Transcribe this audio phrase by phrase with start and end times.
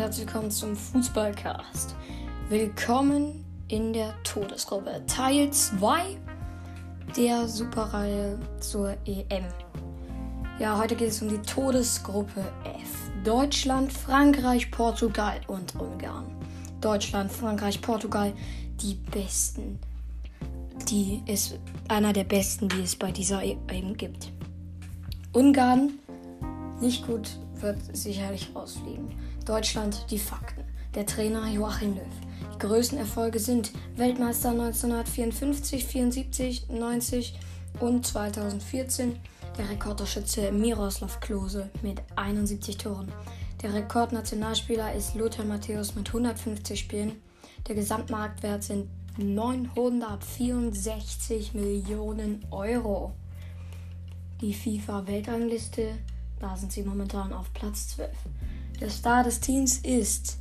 [0.00, 1.94] herzlich willkommen zum Fußballcast.
[2.48, 6.16] Willkommen in der Todesgruppe, Teil 2
[7.18, 9.44] der Superreihe zur EM.
[10.58, 13.10] Ja, heute geht es um die Todesgruppe F.
[13.24, 16.34] Deutschland, Frankreich, Portugal und Ungarn.
[16.80, 18.32] Deutschland, Frankreich, Portugal,
[18.80, 19.78] die besten.
[20.88, 24.32] Die ist einer der besten, die es bei dieser EM gibt.
[25.34, 25.90] Ungarn,
[26.80, 29.14] nicht gut, wird sicherlich rausfliegen.
[29.44, 30.64] Deutschland, die Fakten.
[30.94, 32.04] Der Trainer Joachim Löw.
[32.54, 37.38] Die größten Erfolge sind Weltmeister 1954, 74, 90
[37.80, 39.16] und 2014.
[39.56, 43.12] Der Rekordtorschütze Miroslav Klose mit 71 Toren.
[43.62, 47.20] Der Rekordnationalspieler ist Lothar Matthäus mit 150 Spielen.
[47.68, 48.88] Der Gesamtmarktwert sind
[49.18, 53.12] 964 Millionen Euro.
[54.40, 55.98] Die FIFA-Weltrangliste,
[56.40, 58.10] da sind sie momentan auf Platz 12.
[58.80, 60.38] Der Star des Teams ist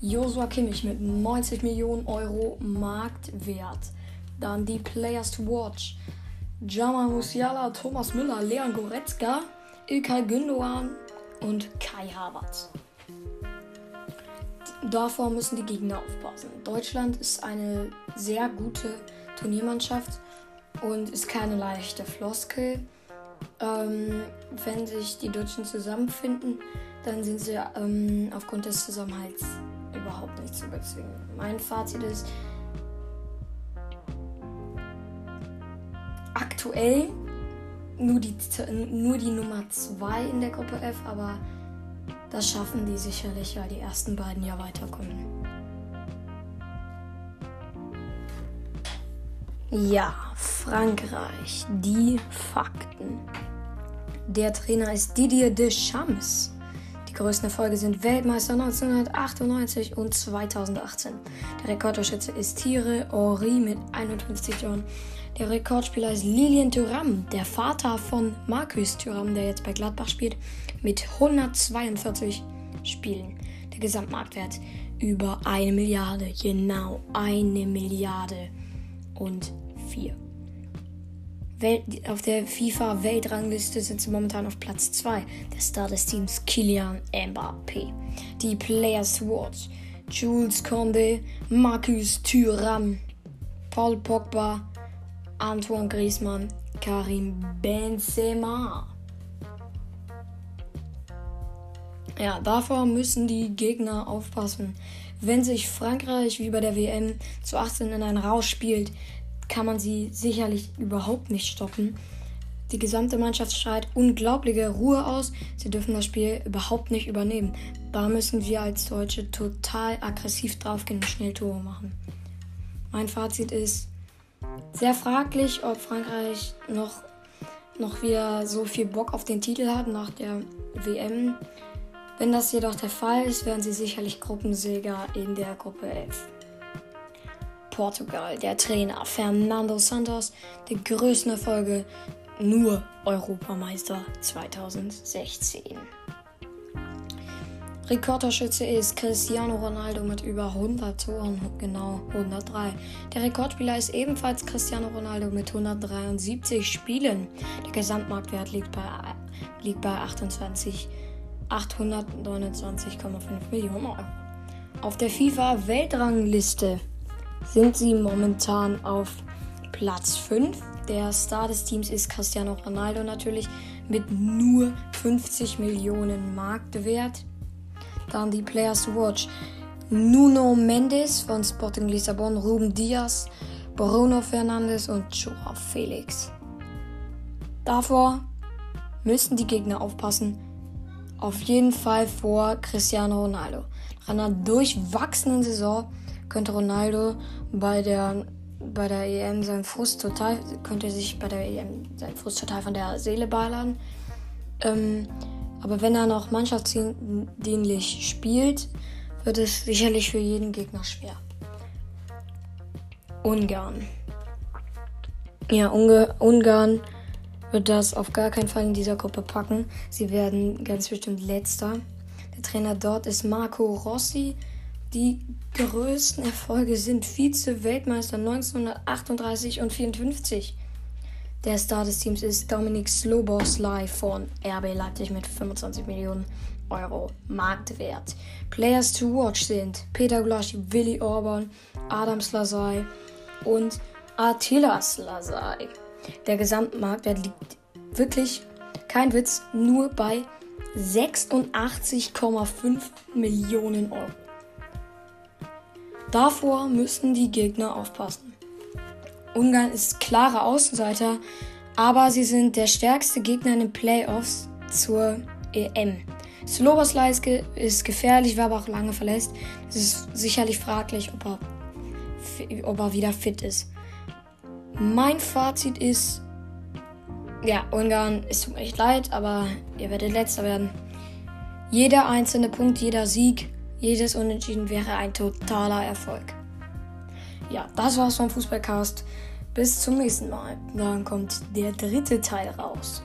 [0.00, 3.78] Joshua Kimmich mit 90 Millionen Euro Marktwert.
[4.38, 5.96] Dann die Players to Watch.
[6.66, 9.40] Jamal Musiala, Thomas Müller, Leon Goretzka,
[9.88, 10.90] Ilkay Gündogan
[11.40, 12.68] und Kai Havertz.
[14.90, 16.50] Davor müssen die Gegner aufpassen.
[16.64, 18.94] Deutschland ist eine sehr gute
[19.38, 20.20] Turniermannschaft
[20.82, 22.80] und ist keine leichte Floskel.
[23.60, 24.22] Ähm,
[24.64, 26.58] wenn sich die Deutschen zusammenfinden,
[27.04, 29.44] dann sind sie ähm, aufgrund des Zusammenhalts
[29.94, 31.14] überhaupt nicht zu bezwingen.
[31.36, 32.26] Mein Fazit ist,
[36.34, 37.08] aktuell
[37.98, 38.34] nur die,
[38.90, 41.38] nur die Nummer 2 in der Gruppe F, aber
[42.30, 45.26] das schaffen die sicherlich, weil die ersten beiden ja weiterkommen.
[49.70, 53.20] Ja, Frankreich, die Fakten.
[54.36, 56.54] Der Trainer ist Didier Deschamps.
[57.08, 61.14] Die größten Erfolge sind Weltmeister 1998 und 2018.
[61.60, 64.84] Der Rekordtorschütze ist Thierry Henry mit 51 Jahren.
[65.36, 70.36] Der Rekordspieler ist Lilian Thuram, der Vater von Marcus Thuram, der jetzt bei Gladbach spielt,
[70.80, 72.44] mit 142
[72.84, 73.36] Spielen.
[73.72, 74.60] Der Gesamtmarktwert
[75.00, 78.50] über eine Milliarde, genau eine Milliarde
[79.16, 79.52] und
[79.88, 80.14] vier.
[81.60, 85.24] Welt, auf der FIFA-Weltrangliste sind sie momentan auf Platz 2.
[85.52, 87.92] Der Star des Teams Kilian Mbappé.
[88.40, 89.68] Die Players Watch.
[90.10, 92.98] Jules Conde, Marcus Thuram,
[93.70, 94.60] Paul Pogba,
[95.38, 96.48] Antoine Griezmann,
[96.80, 98.88] Karim Benzema.
[102.18, 104.74] Ja, davor müssen die Gegner aufpassen.
[105.20, 108.90] Wenn sich Frankreich wie bei der WM zu 18 in einen Rausch spielt,
[109.50, 111.96] kann man sie sicherlich überhaupt nicht stoppen.
[112.72, 115.32] Die gesamte Mannschaft strahlt unglaubliche Ruhe aus.
[115.56, 117.54] Sie dürfen das Spiel überhaupt nicht übernehmen.
[117.92, 121.92] Da müssen wir als Deutsche total aggressiv draufgehen und schnell Tore machen.
[122.92, 123.88] Mein Fazit ist
[124.72, 127.02] sehr fraglich, ob Frankreich noch,
[127.78, 130.42] noch wieder so viel Bock auf den Titel hat nach der
[130.74, 131.34] WM.
[132.18, 136.28] Wenn das jedoch der Fall ist, werden sie sicherlich Gruppensieger in der Gruppe 11.
[137.70, 140.32] Portugal, der Trainer Fernando Santos,
[140.68, 141.84] die größten Erfolge
[142.40, 145.62] nur Europameister 2016.
[147.90, 152.72] Rekordtorschütze ist Cristiano Ronaldo mit über 100 Toren, genau 103.
[153.12, 157.26] Der Rekordspieler ist ebenfalls Cristiano Ronaldo mit 173 Spielen.
[157.64, 158.82] Der Gesamtmarktwert liegt bei,
[159.62, 160.88] liegt bei 28,
[161.48, 163.00] 829,5
[163.50, 164.04] Millionen Euro.
[164.82, 166.78] Auf der FIFA-Weltrangliste
[167.44, 169.12] sind sie momentan auf
[169.72, 170.58] Platz 5.
[170.88, 173.48] Der Star des Teams ist Cristiano Ronaldo natürlich
[173.88, 177.24] mit nur 50 Millionen Marktwert.
[178.10, 179.28] Dann die Players to Watch.
[179.90, 183.28] Nuno Mendes von Sporting Lissabon, Ruben Diaz,
[183.74, 186.30] Bruno Fernandes und Joao Felix.
[187.64, 188.20] Davor
[189.04, 190.38] müssen die Gegner aufpassen.
[191.18, 193.64] Auf jeden Fall vor Cristiano Ronaldo.
[194.00, 195.90] Nach einer durchwachsenen Saison
[196.30, 197.16] könnte Ronaldo
[197.52, 198.24] bei der
[198.60, 202.74] bei der EM seinen Frust total könnte sich bei der EM seinen Frust total von
[202.74, 203.78] der Seele ballern.
[204.62, 205.08] Ähm,
[205.62, 208.68] aber wenn er noch mannschaftsdienlich spielt,
[209.24, 211.16] wird es sicherlich für jeden Gegner schwer.
[213.22, 213.86] Ungarn.
[215.50, 216.80] Ja, Unge Ungarn
[217.50, 219.66] wird das auf gar keinen Fall in dieser Gruppe packen.
[219.90, 221.76] Sie werden ganz bestimmt letzter.
[222.36, 224.36] Der Trainer dort ist Marco Rossi.
[224.92, 225.20] Die
[225.54, 230.56] größten Erfolge sind Vize-Weltmeister 1938 und 54.
[231.44, 236.24] Der Star des Teams ist Dominik Sloboslai von RB Leipzig mit 25 Millionen
[236.70, 238.16] Euro Marktwert.
[238.50, 241.52] Players to watch sind Peter Gulasch, Willi Orban,
[241.88, 242.84] Adam Slasai
[243.44, 243.78] und
[244.16, 245.68] Attila Slasai.
[246.26, 247.58] Der Gesamtmarktwert liegt
[247.92, 248.42] wirklich,
[248.88, 250.22] kein Witz, nur bei
[250.76, 252.80] 86,5
[253.14, 254.10] Millionen Euro.
[256.10, 258.32] Davor müssen die Gegner aufpassen.
[259.34, 261.18] Ungarn ist klarer Außenseiter,
[261.76, 265.20] aber sie sind der stärkste Gegner in den Playoffs zur
[265.52, 265.98] EM.
[266.46, 269.32] Sloboslaiske ist gefährlich, war aber auch lange verletzt.
[269.68, 271.38] Es ist sicherlich fraglich, ob er,
[272.64, 273.70] ob er wieder fit ist.
[274.72, 276.22] Mein Fazit ist,
[277.44, 279.46] ja, Ungarn, es tut mir echt leid, aber
[279.78, 280.70] ihr werdet letzter werden.
[281.70, 283.48] Jeder einzelne Punkt, jeder Sieg,
[283.80, 286.22] jedes Unentschieden wäre ein totaler Erfolg.
[287.50, 289.04] Ja, das war's vom Fußballcast.
[289.54, 290.56] Bis zum nächsten Mal.
[290.74, 293.02] Dann kommt der dritte Teil raus.